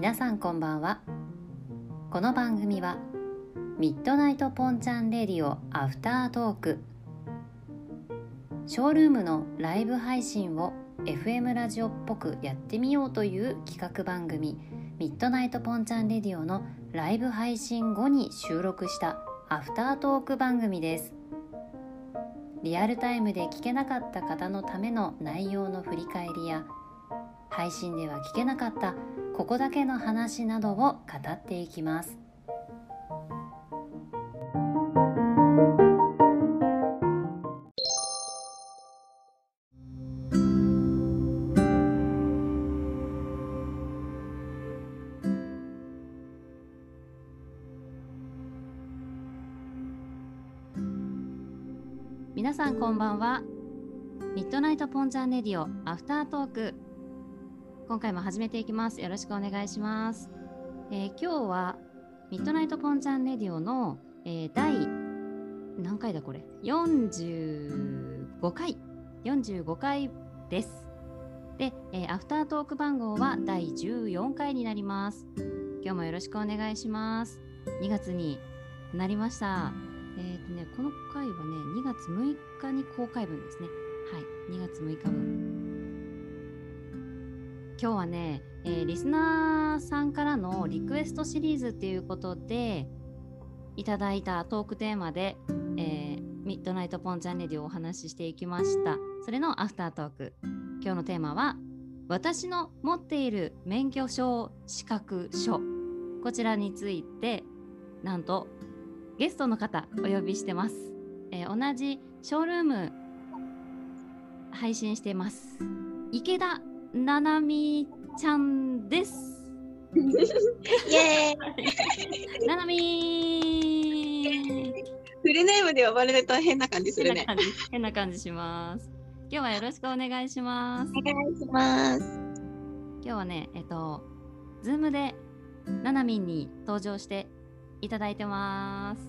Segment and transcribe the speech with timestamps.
[0.00, 1.00] 皆さんこんばんは。
[2.12, 2.98] この番組は
[3.80, 6.78] ミッドナイトポンチャンレディオアフタートーク。
[8.68, 10.72] ショールームのライブ配信を
[11.04, 14.56] FM ラジオっぽくやってみようという企画番組
[15.00, 16.62] ミッドナイトポンチャンレディオの
[16.92, 19.18] ライブ配信後に収録した
[19.48, 21.12] アフタートーク番組です。
[22.62, 26.64] リアルタイムで聞けなかった方のための内容の振り返りや
[27.50, 28.94] 配信では聞けなかった
[29.38, 30.98] ここだけの話などを語
[31.30, 32.18] っていきます。
[52.34, 53.42] 皆さんこんばんは。
[54.34, 56.87] ミッドナイトポンチャンレディオアフタートーク
[57.88, 59.00] 今回も始めていきます。
[59.00, 60.28] よろしくお願いします、
[60.90, 61.76] えー今日は
[62.30, 64.86] ミッドナイトポンチャンレディオの、えー第
[65.82, 68.76] 何回だこれ？45回。
[69.24, 70.10] 45回
[70.50, 70.86] です。
[71.56, 75.26] で、えーアフタートーク番号は第14回になります。
[75.82, 77.40] 今日もよろしくお願いします。
[77.80, 78.38] 2月に
[78.92, 79.72] なりました。
[80.18, 81.40] えっ、とね、この回はね、
[81.80, 83.68] 2月6日に公開分ですね。
[84.12, 85.57] はい、2月6日分。
[87.80, 92.88] 今日はね、えーリスナーさんからのリクエストシリーズっていうことで、
[93.76, 95.36] いただいたトークテーマで、
[95.76, 98.96] えーミッドナイトポンチャンレディをお話ししていきました。
[99.24, 100.32] それのアフタートーク。
[100.82, 101.56] 今日のテーマは、
[102.08, 105.60] 私の持っている免許証資格書。
[106.24, 107.44] こちらについて、
[108.02, 108.48] なんと
[109.18, 110.74] ゲストの方お呼びしてます。
[111.30, 112.92] えー同じショールーム
[114.50, 115.58] 配信してます。
[116.10, 116.60] 池田
[116.94, 117.86] ななみ
[118.18, 119.44] ちゃんです。
[119.94, 120.00] イ
[120.94, 124.24] エーイななみ
[125.22, 127.26] フルネームで呼ばれると変な感じするね。
[127.26, 128.90] 変な感じ変な感じします。
[129.30, 130.92] 今日はよろしくお願いします。
[130.96, 132.20] お願いします。
[133.02, 134.02] 今日はね、えっと、
[134.62, 135.14] Zoomで
[135.82, 137.26] ななみんに登場して
[137.80, 139.00] いただいてます。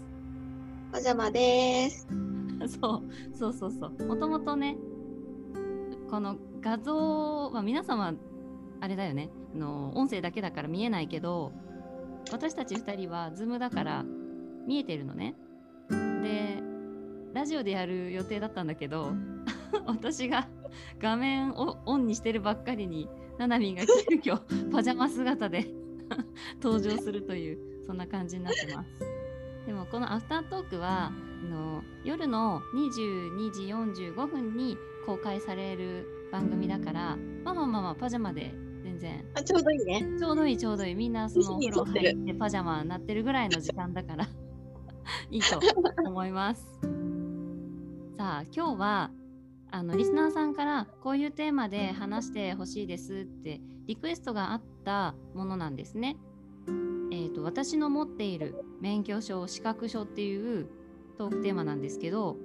[0.92, 2.08] お邪魔です。
[2.82, 4.76] そうそうそうそうもともとね
[6.10, 8.14] この画像は皆様
[8.82, 9.30] あれだよね。
[9.54, 11.52] あの音声だけだから見えないけど
[12.32, 14.06] 私たち2人は Zoomだから
[14.68, 15.36] 見えてるのね。
[15.90, 16.62] で
[17.34, 19.14] ラジオでやる予定だったんだけど
[19.86, 20.48] 私が
[21.00, 24.38] 画面をオンにしてるばっかりにななみんが急遽
[24.72, 25.72] パジャマ姿で
[26.62, 28.90] 登場するというそんな感じになってます。
[29.66, 38.54] でもこのアフタートークはあの夜の22時45分に公開される番組だからまあまあまあまあパジャマで
[38.84, 39.26] 全然。
[39.36, 40.06] あちょうどいいね。
[40.20, 40.96] ちょうどいいちょうどいい。
[40.96, 44.26] みんなそのお風呂入ってパジャマになってるぐらいの時間だから
[45.32, 45.60] いいと
[46.06, 46.80] 思います。
[48.18, 49.12] さあ今日は
[49.72, 56.18] あのリスナーさんからこういうテーマで話してほしいですってリクエストがあったものなんですね。
[57.12, 60.68] えー、と私の持っている免許証資格証っていう
[61.18, 62.38] トークテーマなんですけど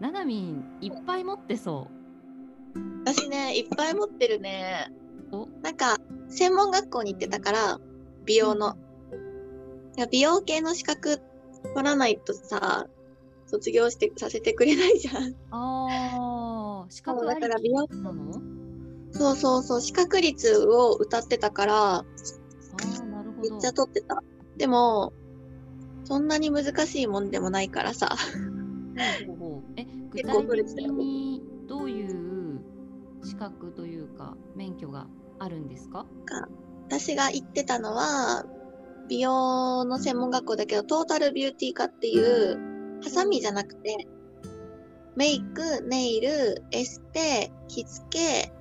[0.00, 0.78] ななみん。
[0.80, 1.88] いっぱい持ってそ
[3.04, 4.88] 私ね、いっぱい持ってるね。
[5.32, 5.46] お？
[5.62, 5.96] なんか、
[6.28, 7.78] 専門学校に行ってたから、
[8.24, 8.76] 美容の。
[9.96, 11.18] いや美容系の資格
[11.74, 12.86] 取らないとさ、
[13.46, 15.24] 卒業してさせてくれないじゃん。
[15.24, 18.32] うあー資格だから美容なの？
[19.12, 24.22] そうそうそう、資格率を歌ってたから、あーなるほどめっちゃ取ってた。
[24.56, 25.12] でも、
[26.04, 28.16] そんなに難しいもんでもないからさ。
[28.94, 29.84] 結構体
[30.22, 32.29] 的取れてたよにどういう
[33.22, 35.06] 資格というか免許が
[35.38, 36.06] あるんですか？
[36.86, 38.44] 私が行ってたのは、
[39.08, 44.08] 美容の専門学校だけど、トータルビューティー科っていう、ハサミじゃなくて、
[45.16, 48.52] メイク、ネイル、エステ、着付け、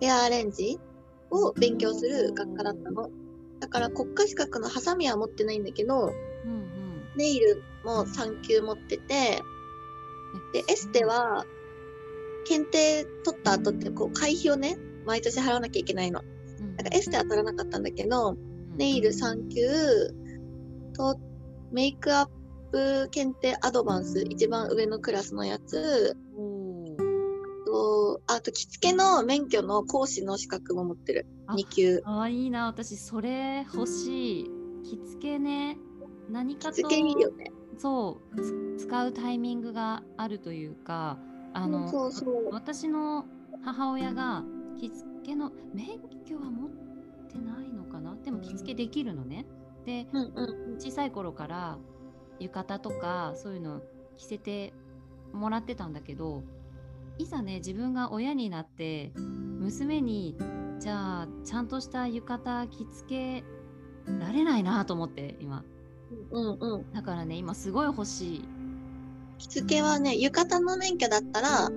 [0.00, 0.78] ヘアアレンジ
[1.30, 3.10] を勉強する学科だったの。
[3.60, 6.12] だから国家資格のハサミは持ってないんだけど、
[6.44, 7.02] うんうん。
[7.16, 9.42] ネイルも3級持ってて、え
[10.52, 11.44] で、エステは、
[12.44, 16.20] 検定取った後って、こう、会費をね、毎年払わなきゃいけないの。
[16.20, 19.68] うんだからエステは取らなかったんだけど、うんネイル3級
[20.94, 21.20] と、
[21.72, 22.28] メイクアッ
[22.70, 26.16] プ検定アドバンス、一番上のクラスのやつ、
[27.66, 31.26] と、あと、着付けの免許の講師の資格も持ってる。
[31.46, 32.02] あ2級。
[32.04, 34.50] あーいいな私それ欲しい
[34.84, 35.78] 着付けね
[36.30, 37.50] 何かと着付けいいよね。
[37.78, 41.18] そうつ使うタイミングがあるというか
[41.54, 42.48] あのそうそう。
[42.52, 43.26] 私の
[43.64, 44.44] 母親が
[44.78, 46.70] 着付けの免許は持っ
[47.28, 48.16] てないのかな？
[48.16, 49.46] でも着付けできるのね。
[49.84, 50.76] でうんうん。
[50.78, 51.78] 小さい頃から
[52.38, 53.80] 浴衣とかそういうの
[54.16, 54.72] 着せて
[55.32, 56.42] もらってたんだけど
[57.18, 60.36] いざね自分が親になって娘に
[60.78, 63.44] じゃあちゃんとした浴衣着付け
[64.18, 65.64] られないなと思って今
[66.30, 66.92] うんうん。
[66.92, 68.44] だからね今すごい欲しい
[69.42, 71.68] 着付けはね、浴衣の免許だったら、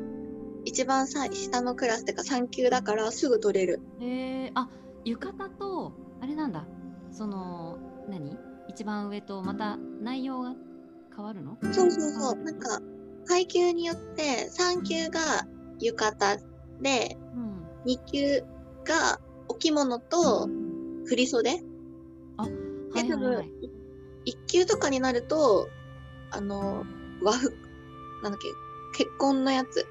[0.66, 3.82] 一番さ下のクラスっていうか3級だからすぐ取れる。
[4.00, 4.70] へえあ
[5.04, 6.68] 浴衣とあれなんだ。
[7.12, 7.78] その
[8.08, 8.38] 何？
[8.68, 10.54] 一番上とまた内容が
[11.16, 11.58] 変わるの？
[11.72, 12.36] そうそうそう。
[12.44, 12.82] なんか、
[13.26, 15.48] 階級によって3級が
[15.80, 16.42] 浴衣
[16.82, 17.92] で、うん。
[17.92, 18.44] 2級
[18.84, 20.48] がお着物と
[21.06, 21.64] 振り袖。
[22.38, 22.48] は
[22.94, 23.52] で、多分いはいはい、
[24.28, 25.68] 1級とかになると、
[26.32, 26.86] あの、
[27.26, 27.52] 和服、
[28.24, 28.48] なんだっけ、
[28.98, 29.86] 結婚のやつ、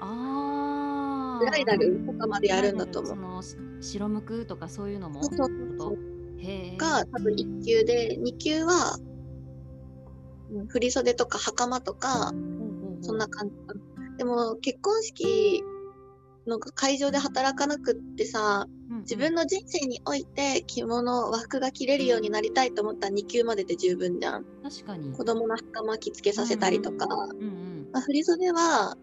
[0.00, 3.10] ああブライダルとかまでやるんだと思う。
[3.10, 3.56] そのし
[3.92, 5.24] 白むくとかそういうのも？
[5.24, 5.48] そうそう
[5.78, 5.96] こと
[6.38, 8.98] へえが多分1級で、2級は、
[10.50, 12.32] うん振り袖とか袴とか、
[13.00, 13.54] そんな感じ。
[14.18, 15.64] でも、結婚式
[16.46, 18.66] の会場で働かなくってさ、
[19.00, 24.44] 自分の人生において着物、和服が着れるようになりたいと思ったら2級までで十分じゃん。
[24.62, 25.12] 確かに。
[25.12, 27.06] 子供の袴着付けさせたりとか。
[27.06, 28.96] うんうんまあ、振り袖は、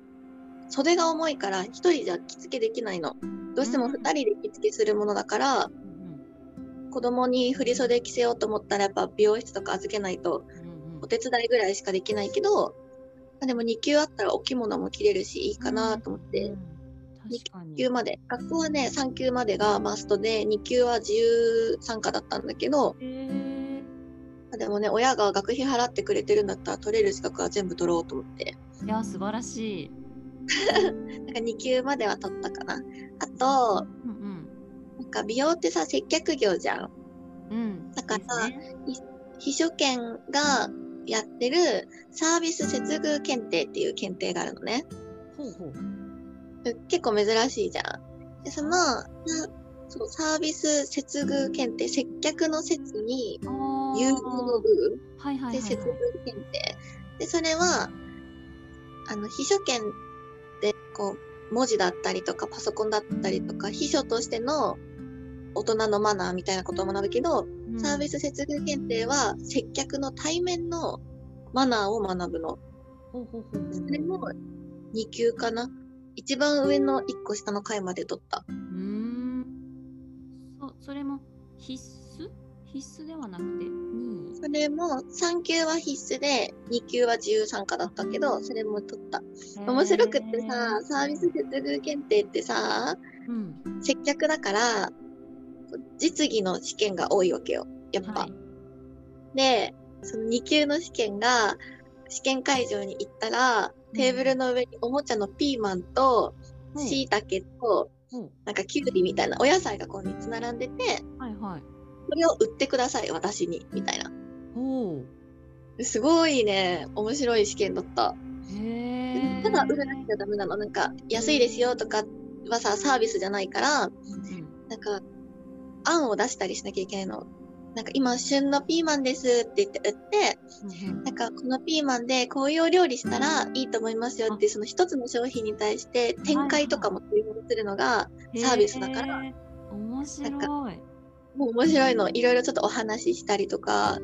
[0.69, 3.15] 袖が重いから一人じゃ着付けできないの。
[3.55, 5.81] どうしても二人で着付けするものだから、うん
[6.91, 11.03] 子供に振り袖着せようと思ったらやっぱ美容室とか預けないとうんうん。
[11.03, 12.75] お手伝いぐらいしかできないけど、
[13.39, 16.70] まあでも2級あったらお着物も着れるしいいかなと思って、うん確かに
[17.31, 18.19] 2級まで。
[18.27, 22.95] 学校はね、3級までがマストで、2級は自由参加だったんだけど、
[24.57, 28.57] でもね、親が学費払ってくれてるんだったら取れる資格は全部取ろうと思って。
[28.85, 29.91] いや素晴らしい
[30.83, 32.83] なんか2級までは取ったかな。
[33.19, 34.47] あと、うん
[34.99, 36.91] なんか美容ってさ、接客業じゃん。
[37.51, 38.75] うんうんだからね
[39.39, 40.69] 秘書券が
[41.07, 41.57] やってる
[42.11, 44.85] サービス接遇検定っていう検定があるのね。
[45.35, 46.00] ほうほう
[46.87, 48.43] 結構珍しいじゃん。
[48.43, 49.05] で、その、な
[49.89, 55.77] そうサービス接遇検定、接客の説に、あー優遇の部はいはいはいはいで接遇
[56.25, 56.77] 検定。
[57.19, 57.89] で、それは、
[59.09, 59.81] あの、秘書券
[60.61, 61.17] で、こ
[61.51, 64.77] う、文字だったりとか、パソコンだったりとか、秘書としての
[65.55, 70.99] 大人のマナーみたいなことを学ぶけど、うんサービス接遇検定は接客の対面の
[71.53, 72.59] マナーを学ぶの。
[73.13, 74.19] それも
[74.93, 75.69] 2級かな。
[76.15, 78.45] 一番上の1個下の階まで取った。
[78.47, 79.45] うーん
[80.59, 81.19] そそれも
[81.57, 82.29] 必須？
[82.73, 84.35] 必須ではなくて？2位？
[84.35, 89.21] それも3級は必須で、2級は自由参加だったけど、それも取った。
[89.65, 92.95] 面白くってさ、サービス接遇検定ってさ、
[93.27, 94.89] うん接客だから、
[95.97, 97.67] 実技の試験が多いわけよ。
[97.91, 98.21] やっぱ。
[98.21, 98.33] はい
[99.33, 99.73] で、
[100.03, 101.55] その2級の試験が、
[102.09, 106.35] 試験会場に行ったら、テーブルの上におもちゃのピーマンと、
[106.73, 107.91] うん椎茸と、
[108.45, 111.61] なんかキュウリみたいなお野菜がこう3つ並んでて、はいはい
[112.09, 114.11] これを売ってください、私に、みたいな。
[114.55, 115.03] ほ
[115.79, 118.15] すごいね、面白い試験だった。
[118.53, 120.57] うへえただ売らなきゃダメなの。
[120.57, 122.03] なんか、安いですよとか
[122.50, 123.91] はさ、サービスじゃないから、うん
[124.67, 125.01] なんか、
[125.86, 127.27] 案を出したりしなきゃいけないの。
[127.75, 131.03] なんか、今、旬のピーマンですって言って売って、うんうん。
[131.03, 139.23] なんか、このピーマンでこういうお料理したらいいと思いますよっていう、その一つの商品に対して展開とかも注文するのが、サービスだから。
[139.23, 140.79] へー面白い。
[141.37, 142.09] もう面白いの。
[142.09, 143.99] いろいろちょっとお話ししたりとか、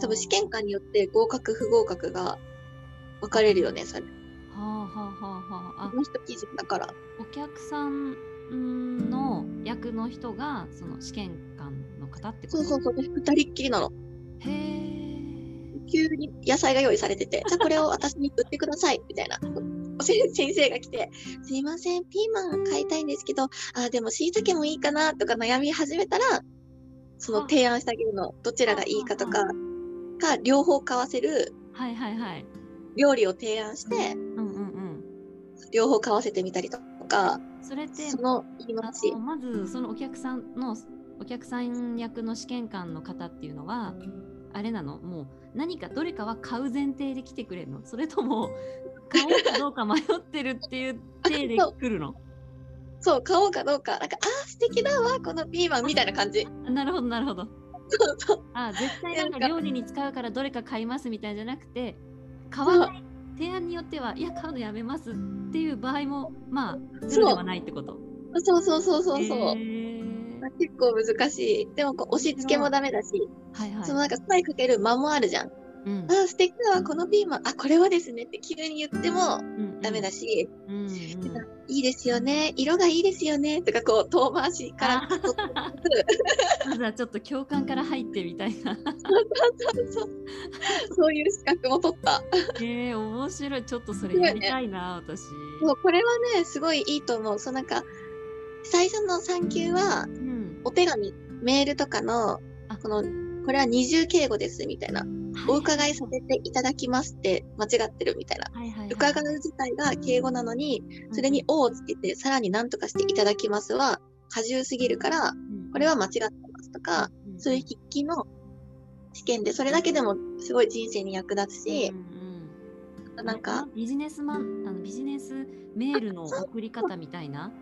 [0.00, 2.38] 多分試験官によって合格不合格が
[3.22, 4.02] 分かれるよね、それ。
[4.02, 4.08] は
[4.58, 5.84] あはあはあはあ。
[5.86, 5.90] あ。
[5.90, 6.88] この人基準だから。
[7.18, 8.14] お客さん
[9.10, 11.55] の役の人がその試験
[12.22, 12.64] 方ってこと？
[12.64, 13.92] そうそうそう、二人っきりなの。
[14.40, 14.86] へえ
[15.88, 19.38] 急に野菜が用意されてて、じゃあこれを私に売ってください、みたいな。
[20.02, 21.10] 先先生が来て、
[21.42, 23.44] すいません、ピーマン買いたいんですけど、
[23.74, 26.24] あ、でも椎茸もいいかな、とか悩み始めたら、
[27.18, 29.44] その提案してあげるの、どちらがいいかとか、
[30.18, 31.54] か、両方買わせる。
[31.72, 32.46] はいはいはい。
[32.96, 34.16] 料理を提案して、
[35.72, 39.12] 両方買わせてみたりとか、それってその言いあ回し。
[39.12, 39.18] の。
[39.18, 40.76] まずそのお客さんの
[41.20, 43.94] お客さん役の試験官の方っていうのは
[44.52, 44.98] あれなの？
[44.98, 47.80] もう何かどれかは買う前提で来てくれるの？
[47.84, 48.50] それとも
[49.08, 52.14] 買おうかどうか迷ってるっていう体で来るの？
[53.00, 53.98] そう、買おうかどうか。
[53.98, 56.48] なんか、あー、素敵だわ、このピーマン、みたいな感じ。
[56.66, 57.46] あなるほどなるほど。
[58.54, 61.96] あ絶対なんか料理に使うからどれか買いますみたいじゃなくて
[62.50, 63.04] 買わない
[63.38, 65.14] 提案によってはいや買うのやめますっ
[65.52, 67.96] ていう場合もまあゼロではないってこと？
[68.42, 69.38] そうそうそうそうそう。
[69.50, 69.95] へー
[70.58, 71.74] 結構難しい。
[71.74, 75.50] でもこう押し付けもダメだし、はいはいそのなんか声かける間もあるじゃん。
[75.86, 77.46] うんあ、素敵だわ、このピーマン。
[77.46, 85.08] あ、これはですねって急に言ってもうんダメだし、うんうんいいですよね、色がいいですよね、とかこう遠回しから
[85.54, 85.72] あ
[86.68, 88.86] まずはちょっと共感から入ってみたいなそう
[90.94, 92.22] そういう資格も取った。
[92.60, 95.22] えー、面白いちょっとそれやりたいな私
[95.60, 97.38] そうこれはね、すごいいいと思う。
[97.38, 97.82] そうなんか、
[98.64, 100.25] 最初の産休はうん
[100.66, 103.04] お手紙、メールとかのあ、この、
[103.44, 105.06] これは二重敬語ですみたいな。
[105.48, 108.50] お伺いさせていただきますって間違ってるみたいな。
[108.52, 108.88] はいはいはい。
[108.90, 110.82] 伺う自体が敬語なのに、
[111.12, 115.34] それに「お」をつけて、さらに何とかしていただきますは、過重すぎるから、
[115.72, 118.26] これは間違ってますとか、そういう筆記の
[119.12, 125.46] 試験で、それだけでもすごい人生に役立つしう、んなんか、ビジネスマンあのビジネス
[125.76, 127.52] メールの送り方みたいな。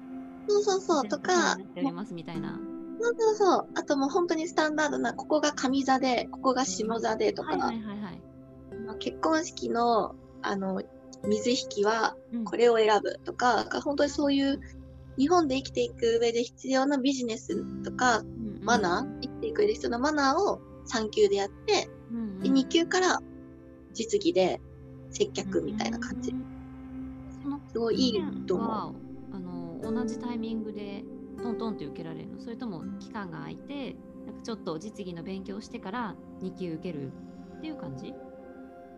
[0.48, 1.58] そうそうそう、とか
[1.92, 2.60] ますみたいな
[3.00, 8.22] そうそうそう、あともう本当にスタンダードな、ここが上座で、ここが下座でとか、はいはいはいはい。
[8.86, 10.82] まあ結婚式の、あの、
[11.26, 12.44] 水引きはうん。
[12.44, 14.60] これを選ぶとか、本当にそういう
[15.16, 18.26] 日本で生きていく上で必要なビジネスとか、うん
[18.58, 18.64] うん。
[18.64, 22.40] マナー、生きていく上で必要なマナーを3級でやって、うんうん。
[22.40, 23.20] で2級から
[23.92, 24.60] 実技で
[25.10, 26.30] 接客みたいな感じ。
[26.30, 26.54] うん
[27.42, 28.68] そのすごいいいと思う。
[28.68, 28.92] は
[29.32, 31.04] あの同じタイミングで
[31.44, 33.96] トントンって受けられるのそれとも期間が空いて
[34.26, 37.12] なんかちょっと実技の勉強をしてから2級受ける
[37.58, 38.14] っていう感じ？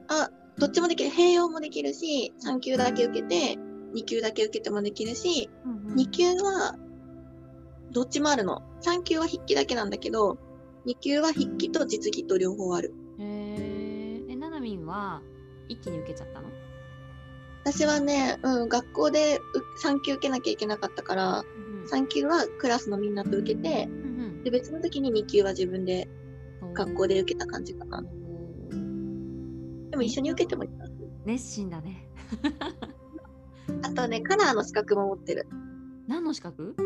[0.08, 1.10] あ、どっちもできる。
[1.10, 3.58] 併用もできるし、3級だけ受けて、
[3.94, 5.50] 2級だけ受けてもできるし、
[5.96, 6.76] 2級は
[7.90, 8.62] どっちもあるの。
[8.82, 10.38] 3級は筆記だけなんだけど、
[10.86, 12.94] 2級は筆記と実技と両方ある。
[13.18, 15.22] へーえななみんは
[15.68, 16.48] 一気に受けちゃったの？
[17.64, 19.40] 私はね、うん、学校で
[19.82, 21.44] 3級受けなきゃいけなかったから、
[21.86, 26.08] 3級はクラスのみんなと受けて、うんで、別の時に2級は自分で
[26.62, 28.02] うん学校で受けた感じかな。
[29.90, 30.86] でも一緒に受けてもいいな。
[31.24, 32.08] 熱心だね。
[33.82, 35.48] あとね、カラーの資格も持ってる。
[36.06, 36.76] 何の資格？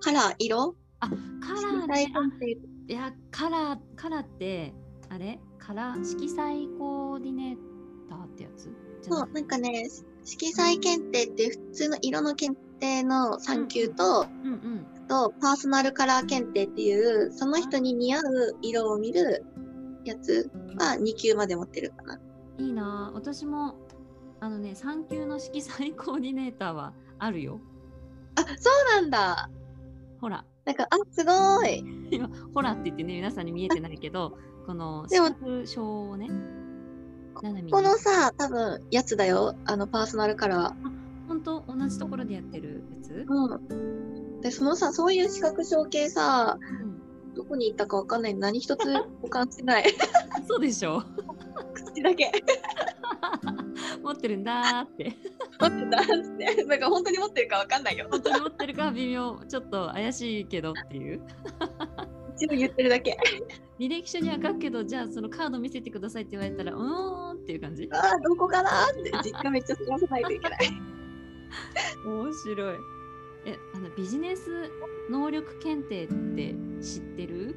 [0.00, 0.76] カラー、色。
[1.00, 2.12] あカラーね。
[2.88, 4.72] いやカラーカラーって
[5.10, 5.38] あれ？
[5.58, 7.56] カラー色彩コーディネー
[8.08, 8.70] ターってやつ？
[9.02, 9.88] そう、ななんかね、
[10.24, 18.22] 色彩検定って普通の色の検定の3級と、うんうんと、パーソナルカラー検定っていう、その人に似合う
[18.62, 19.44] 色を見る
[20.04, 22.20] やつは2級まで持ってるかな。
[22.58, 23.76] いいなぁ私も
[24.40, 27.60] あのね3級の色彩コーディネーターはあるよ
[28.34, 29.50] あ、そうなんだ。
[30.20, 31.84] ほらなんか、あ、すごい。
[32.10, 36.28] 今ほらって言ってね皆さんに見えてないけどこのでも資格証をね
[37.70, 39.54] このさ、多分、やつだよ。
[39.64, 40.97] あの、パーソナルカラー。
[41.42, 44.40] 本当同じところでやってるやつ、うん。
[44.40, 48.34] で、そのさ、そういう資格証系さ、うん、どこに行ったかわかんない。
[48.34, 48.92] 何一つ
[49.22, 49.84] 保管してない。
[50.48, 51.02] そうでしょ？
[51.74, 52.30] 口だけ。
[54.02, 55.16] 持ってるんだーって
[55.60, 56.06] 持ってたっ
[56.38, 56.64] て。
[56.64, 58.06] なんか本当に持ってるかわかんないよ。
[58.10, 61.20] 本当に持ってるかは微妙ちょっと怪しいけどっていう
[62.36, 63.16] 一応言ってるだけ。
[63.78, 70.58] 履歴書には書くけどじゃあそのカード見せてくださいって言われたらうーんっていう感じああ、どこかなーって実家めっちゃ探さないといけない。
[72.06, 72.78] 面白い
[73.46, 74.70] えあのビジネス
[75.10, 77.56] 能力検定って知ってる？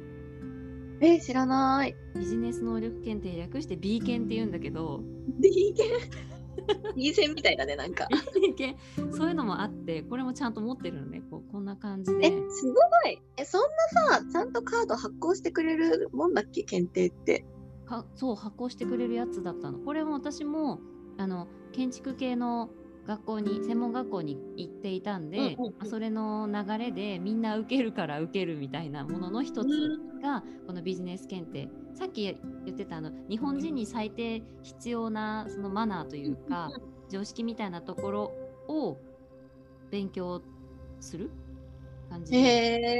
[1.00, 1.96] え、知らない。
[2.14, 5.02] ビジネス能力検定略して B 検って言うんだけど
[5.40, 5.88] D 剣
[6.96, 8.06] ?D 線みたいだね、なんか。
[8.34, 8.78] B 検？
[9.12, 12.74] そういうのもあってこれもちゃんと持ってるのねこうこんな感じえ、ですご
[13.10, 13.20] い。
[13.36, 17.44] え、そんなさ、ちゃんとカード発行してくれるもんだっけ、検定って。
[17.84, 20.80] かそう発行してくれるやつだったのこれも私も
[21.18, 22.70] あの建築系の
[23.06, 25.44] 学校に専門学校に行っていたんで、うん
[25.80, 29.68] うんそれの流れでみんな受けるから受けるみたいなものの一つ
[30.22, 31.68] がこのビジネス検定。
[31.94, 36.70] さっき言ってたあの日本人に最低必要なそのマナーというか
[37.10, 38.32] 常識みたいなところ
[38.68, 38.98] を
[39.90, 40.40] 勉強
[41.00, 41.30] する
[42.08, 42.42] 感じで、へ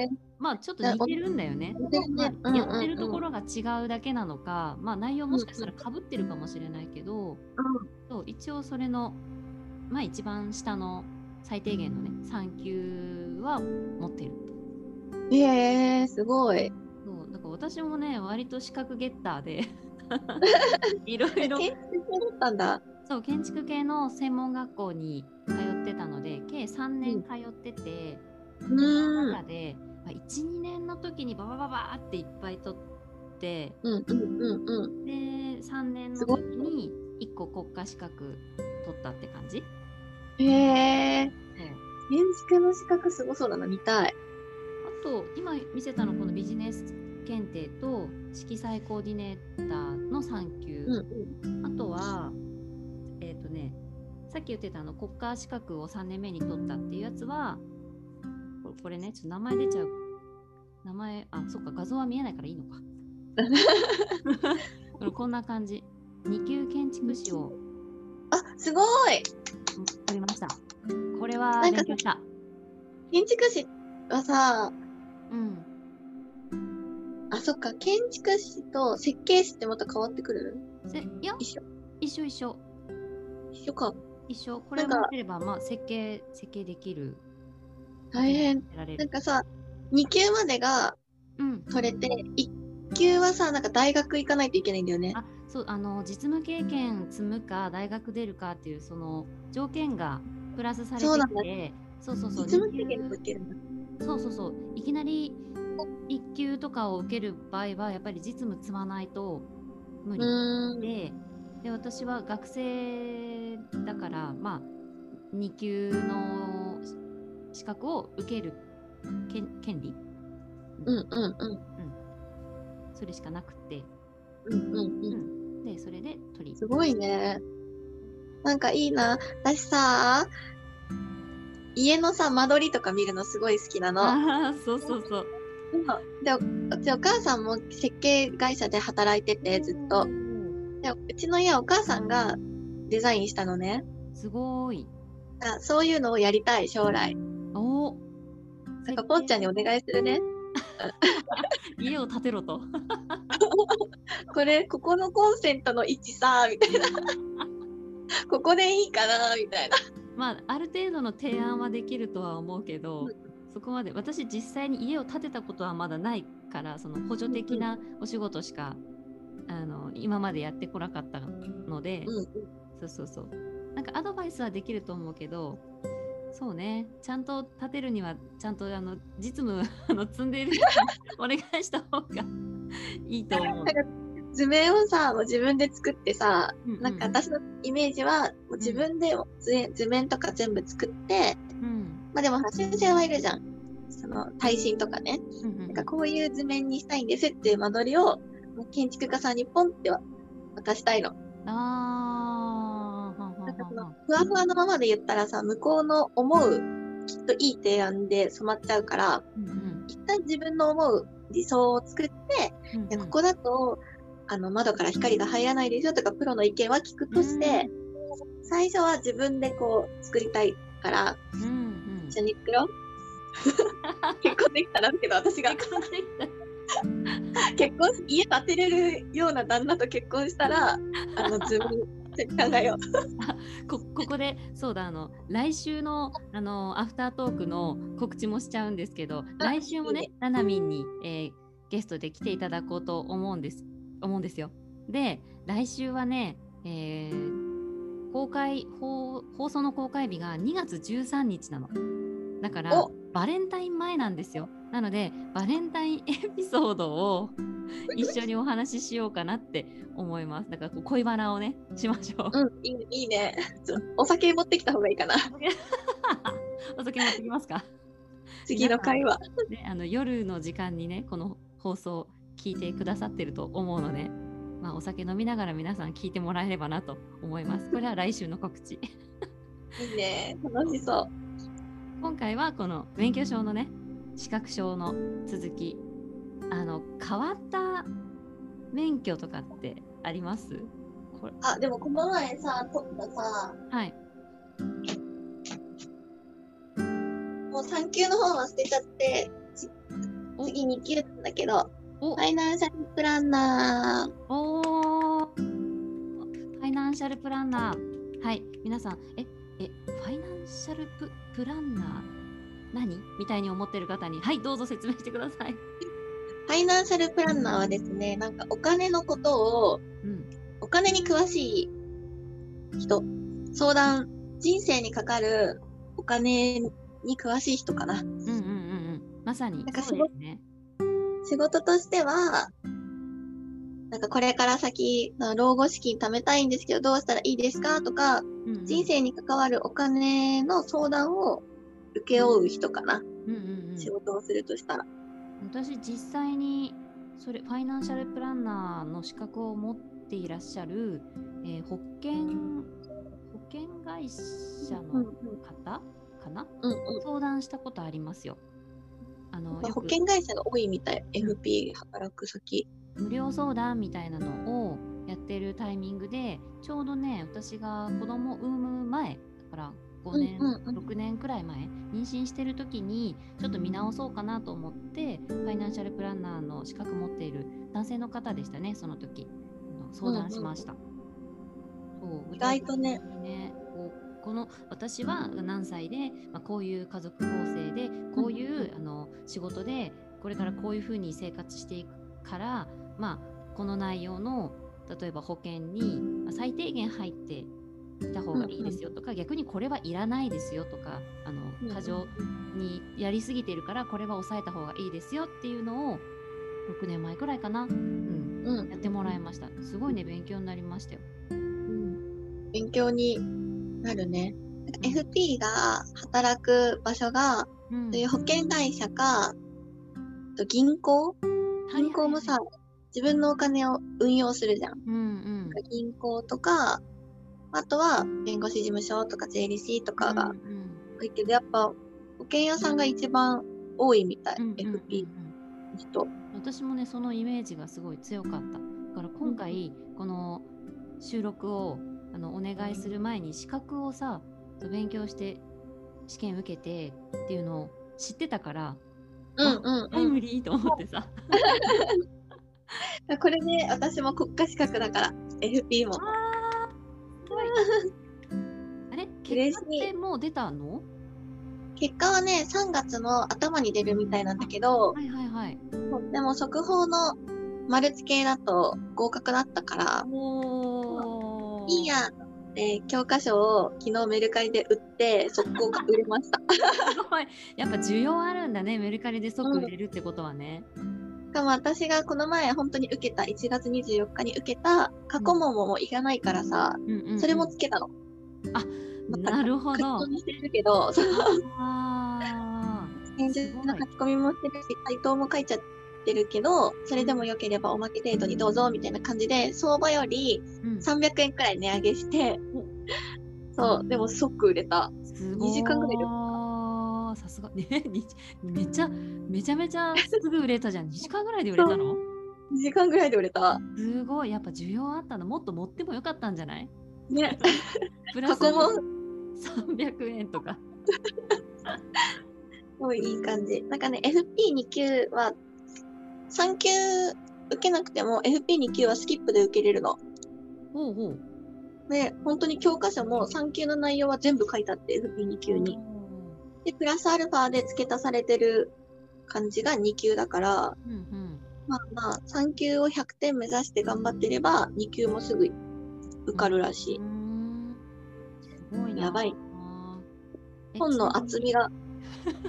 [0.03, 0.09] え。
[0.39, 1.75] まあちょっと似てるんだよね。
[2.11, 7.37] まあやってるところが違うだけなのか、まあ内容もしかしたらかぶってるかもしれないけど、
[8.11, 9.15] そう一応それの
[9.91, 11.05] まあ一番下の
[11.43, 14.33] 最低限のね3級は持ってる
[16.03, 16.71] え、すごい。
[17.05, 19.63] そうだから私もね割と資格ゲッターで
[21.07, 22.83] いろえ、いろ建築系だったんだ。
[23.05, 28.19] そう建築系の専門学校に通ってたので計3年通ってて、
[28.61, 29.33] うそのーん。
[29.33, 35.05] 中で、まあ、12年の時にババババーっていっぱい取ってうんうんうんうん。
[35.05, 38.39] で3年の時に1個国家資格
[38.85, 39.63] 取ったって感じ？
[40.39, 41.33] へえ。
[42.11, 44.15] 建築の資格すごそうだな、見たい。
[45.03, 46.95] と今見せたのこのビジネス
[47.27, 52.31] 検定と色彩コーディネーターの3級、うんあとは
[53.21, 53.75] えっ、とね
[54.29, 57.59] さっき言ってたあの国家資格を3年目に取ったっていうやつは
[58.83, 59.89] これねちょっと名前出ちゃう。
[60.85, 62.81] 名前あそっか画像は見えないからいいのか。
[64.99, 65.85] これこんな感じ。
[66.25, 67.53] 2級建築士を
[68.33, 68.85] あ、すごい。
[69.79, 70.49] うん取りました。
[71.21, 72.19] これはなんか勉強した。
[73.13, 73.67] 建築士
[74.11, 74.73] はさ、
[75.31, 75.59] うん。
[77.31, 80.57] あ、そっか、建築士と設計士ってまた変わってくる？
[80.87, 81.63] せいや一緒。
[82.01, 82.57] 一緒一緒。
[83.53, 83.95] 一緒か。
[84.29, 84.61] 一緒。
[84.61, 87.17] これをなんか持ってればまあ設計設計できる。
[88.13, 88.63] 大変。
[88.99, 89.45] なんかさ、
[89.93, 90.97] 2級までが
[91.39, 91.63] うん。
[91.65, 92.51] 取れて、1
[92.95, 95.13] 級はさ、なんか大学行かないといけないんだよね。
[95.15, 100.23] あそうあの実務経験積むか大学出るかっていうその条件が
[100.57, 101.07] プラスされて
[101.43, 103.43] てそうそうそう実務経験もいける。
[104.01, 105.37] そうそうそういきなり
[106.09, 109.43] 1級とかを受ける場合はやっぱり実務積まないと
[110.07, 110.81] 無う理。
[110.81, 111.13] で
[111.65, 116.79] で私は学生だからまあ2級の
[117.53, 118.55] 資格を受ける
[119.31, 119.95] 権権利、
[120.87, 121.59] うんうんうん。
[122.95, 123.85] それしかなくて、
[124.47, 125.42] うんうんううん。
[125.63, 127.41] ん、でそれで取りすごいね。
[128.45, 129.19] なんかいいな。
[129.43, 130.27] 私さ、
[131.75, 134.03] 家のさ、間取りとか見るのすごい好きなの。
[134.03, 135.27] ああそうそうそう
[136.23, 140.07] で、うちお母さんも設計会社で働いてて、ずっと。
[140.83, 142.35] でうちの家はお母さんが
[142.89, 143.85] デザインしたのね。
[144.15, 144.87] すごい
[145.41, 147.17] あそういうのをやりたい、将来。
[147.55, 147.97] おお
[148.85, 150.21] なんか、ぽっちゃんにお願いするね。
[151.79, 152.61] 家を建てろと。
[154.35, 156.89] これ、ここのコンセントの位置さ、みたいな。
[158.29, 159.77] ここでいいかな、みたいな。
[160.17, 163.13] まあある程度の提案はできるとは思うけど、うん。
[163.55, 163.93] そこまで。
[163.93, 168.77] 私実際に家を建てたことはまだないからその補助的なお仕事しか、
[169.49, 172.25] あの今までやってこなかったので、うん。
[172.25, 173.29] そうそうそう。
[173.75, 175.59] なんかアドバイスはできると思うけど
[176.33, 180.67] そうねちゃんと建てるにはちゃんとあの実務 あの積んでいる人に
[181.19, 182.25] お願いした方が
[183.09, 183.67] いいと思う。
[184.33, 193.43] 図面をさ、もう自分で作ってさ、うんうんなんか私のイメージは、もう自分で図図面とか全部作って、うんまあでもさ先生はいるじゃん。
[193.91, 195.21] その耐震とかね。
[195.43, 198.21] うんうんなんかこういう図面にしたいんですっていう間取りを、
[198.71, 200.01] 建築家さんにポンっては
[200.57, 201.11] 渡したいの。
[201.47, 202.12] あ
[203.53, 209.85] なんかそのふわふわのままで言ったらさ、向こうの思うきっといい提案で染まっちゃうから、うんうん。
[209.89, 212.13] 一旦自分の思う理想を作って、
[212.75, 213.79] うんいやここだと、
[214.29, 217.69] あの、窓から光が入らないですよとか、プロの意見は聞くとして、
[218.43, 221.47] 最初は自分でこう、作りたいから、うんう
[222.07, 222.09] ん。
[222.09, 222.69] 一緒に作ろう。
[224.23, 225.51] 結婚できたらだけど、私が。
[227.57, 230.79] 結婚し、家建てれるような旦那と結婚したら、
[231.17, 232.79] あの、図面考えよう。
[233.69, 241.33] こここでそうだあの来週のあのアフタートークの告知もしちゃうんですけど来週もねななみんに、えー
[241.71, 243.65] ゲストで来ていただこうと思うんです
[244.03, 244.51] 思うんですよ。
[244.91, 247.43] で来週はね、えー
[248.13, 251.71] 公開放放送の公開日が2月13日なの。
[252.43, 254.51] だからおバレンタイン前なんですよ。
[254.73, 257.31] なのでバレンタインエピソードを
[257.95, 260.51] 一緒にお話ししようかなって思います。
[260.51, 262.39] だからこう恋バナをねしましょう。
[262.39, 263.37] うん、いいいいね。
[263.99, 265.15] お酒持ってきた方がいいかな。
[266.79, 267.63] お酒持ってきますか？
[268.47, 269.19] 次の会話。
[269.51, 272.09] ね、あの夜の時間にねこの放送
[272.39, 274.11] 聞いてくださってると思うので、
[274.63, 277.69] まあ、お酒飲みながら皆さん聞いてもらえればなと思います。
[277.71, 278.75] これは来週の告知。
[278.75, 278.79] い
[279.93, 280.39] いね。
[280.43, 281.09] 楽しそう。
[282.01, 283.69] 今回はこの免許証のね
[284.17, 284.95] 資格証の
[285.27, 285.77] 続き。
[286.51, 287.85] あの変わった
[288.73, 290.63] 免許とかってあります？
[291.43, 293.95] あ、でもこの前さ、撮ったさ、はい。
[297.51, 299.31] もう3級の方は捨てちゃって、
[300.45, 301.71] 次2級なんだけど、
[302.01, 302.17] お。
[302.17, 304.13] ファイナンシャルプランナー。
[304.29, 305.27] おー。
[305.37, 308.25] ファイナンシャルプランナー。
[308.25, 309.25] はい、皆さん、え、
[309.61, 312.22] え、ファイナンシャルププランナー？
[312.73, 313.01] 何？
[313.19, 315.53] みたいに思ってる方に、はい、どうぞ説明してください。
[315.53, 320.25] ファイナンシャルプランナーはですね、なんかお金のことを、うん。
[320.61, 321.71] お金に詳しい
[322.79, 323.03] 人、
[323.53, 324.09] 相談、
[324.39, 325.61] 人生にかかる
[325.97, 326.71] お金に
[327.17, 328.01] 詳しい人かな。
[328.01, 329.03] うんうんうんうん。
[329.25, 330.41] まさになんかそうですね。
[331.25, 332.51] 仕事としては、
[333.91, 338.33] なんかこれから先、老後資金貯めたいんですけど、どうしたらいいですかとか、うんうん
[338.65, 341.43] 人生に関わるお金の相談を
[341.95, 342.99] 請け負う人かな。
[342.99, 344.87] うんうんうん仕事をするとしたら。
[345.43, 346.75] 私実際に
[347.19, 351.01] それファイナンシャルプランナーの資格を持っていらっしゃる、
[351.45, 352.13] えー保険
[353.33, 355.05] 保険会社の
[355.37, 355.81] 方
[356.23, 358.39] かな、うんうん相談したことありますよ。
[359.33, 362.69] あのまあ保険会社が多いみたい、FP 働く先。
[362.97, 369.19] 無料相談みたいなのをやってるタイミングでちょうどね私が子供を産む前だ
[369.51, 369.73] から
[370.05, 370.79] 5年、うんうんうん。
[370.79, 371.57] 6年くらい前
[371.93, 379.29] 妊娠してる時にちょっと見直そうかなと思ってファイナンシャルプランナーの資格持っている男性の方でしたねその時。
[379.93, 380.73] 相談しました。
[382.01, 382.99] そう意外とね。
[383.23, 383.55] ね
[384.23, 391.91] この私は何歳で、まあ、こういう家族構成でこういう、あの仕事でこれからこういうふうに生活していく
[392.23, 394.53] から、まあ、この内容の
[395.01, 397.45] 例えば保険にまあ最低限入って
[398.01, 402.07] いた方がいいですよとか、逆にこれはいらないですよとかあの過剰
[402.55, 405.99] にやりすぎてるからこれは抑えた方がいいですよっていうのを
[406.81, 408.71] 6年前くらいかな、うん、うん。
[408.71, 409.49] やってもらいました。
[409.63, 411.01] すごいね勉強になりましたよ。
[411.31, 412.53] うん。
[412.53, 413.19] 勉強に
[413.83, 414.35] なるね。
[414.67, 414.93] なん。
[414.95, 417.93] か FP が働く場所が、うん。
[417.93, 419.35] そういう保険会社か、あ
[420.37, 421.17] と銀行？
[421.75, 422.39] 銀行もさ、
[422.95, 424.79] 自分のお金を運用するじゃん。
[424.87, 425.51] うんうん。
[425.71, 426.81] 銀行とか、
[427.53, 430.63] あとは弁護士事務所とか税理士とかがうんうん
[430.99, 431.75] 多いけど、やっぱ保
[432.25, 433.45] 険屋さんが一番
[433.77, 436.07] 多いみたい、うんうんうん FP の人。
[436.35, 438.43] 私もねそのイメージがすごい強かっただ
[438.95, 440.41] から今回この
[440.99, 441.79] 収録を
[442.15, 444.21] あのお願いする前に資格をさ
[444.71, 445.37] 勉強して
[446.07, 446.93] 試験受けて
[447.25, 448.77] っていうのを知ってたから
[449.37, 451.07] うんうんタイムリーと思ってさ
[453.09, 453.19] うん。
[453.19, 455.95] これね、私も国家資格だから、FP も。
[458.93, 459.09] あれ？
[459.23, 460.83] 結果ってもう出たの？
[461.75, 465.59] 結果はね、3月の頭に出るみたいなんだけど、はいはいはい。
[466.13, 467.15] でも速報の
[467.69, 470.07] マルチ系だと合格だったから、
[471.69, 471.95] いいや
[472.51, 476.39] って教科書を昨日メルカリで売って速攻売れました。
[476.93, 477.27] すごい。
[477.57, 480.81] やっぱ需要あるんだねメルカリで即売れるってことはね、し
[481.33, 487.91] かも私がこの前本当に受けた1月24日に受けた過去問ももういらないからさ、うんうんうんそれもつけたの。
[488.53, 488.65] あ
[489.09, 490.01] なるほど。
[490.01, 491.05] 書き込みしてるけど、そう。
[491.59, 495.61] あ現実の書き込みもしてるし、回答も書いちゃっ
[496.05, 500.79] てるけど、それでも良ければおまけ程度にどうぞみたいな感じで、相場よりー、うん。
[500.79, 502.41] 300円くらい値上げして、
[503.53, 504.91] そう、でも即売れた。
[505.05, 506.05] すごい2時間ぐらいで
[507.43, 508.05] さすが ねに
[508.43, 511.95] めちゃめちゃめちゃすぐ売れたじゃん2時間ぐらいで売れたの
[512.53, 513.59] ？2時間ぐらいで売れた。
[513.77, 515.25] すごいやっぱ需要あったの？
[515.27, 516.69] もっと持ってもよかったんじゃない？
[517.11, 517.39] ね。
[518.13, 518.61] プラスも
[519.67, 523.63] 300円とか すごいいい感じ。
[523.63, 525.33] なんかね、FP2 級は、
[526.31, 526.69] 3級
[527.49, 529.99] 受けなくても FP2 級はスキップで受けれるの。
[530.73, 531.19] ほうほう
[531.91, 535.79] で、本当に教科書も3級の内容は全部書いてあって、FP2 級に。
[536.65, 538.73] で、プラスアルファで付け足されてる
[539.27, 541.41] 感じが2級だから、うんうん。
[541.67, 545.47] まあまあ、3級を100点目指して頑張ってれば、2級もすぐ
[546.27, 546.97] 受かるらしい。
[546.97, 547.77] うーん。
[548.71, 549.03] すごいな。
[549.05, 549.35] やばい。
[550.75, 551.69] え本の厚みが、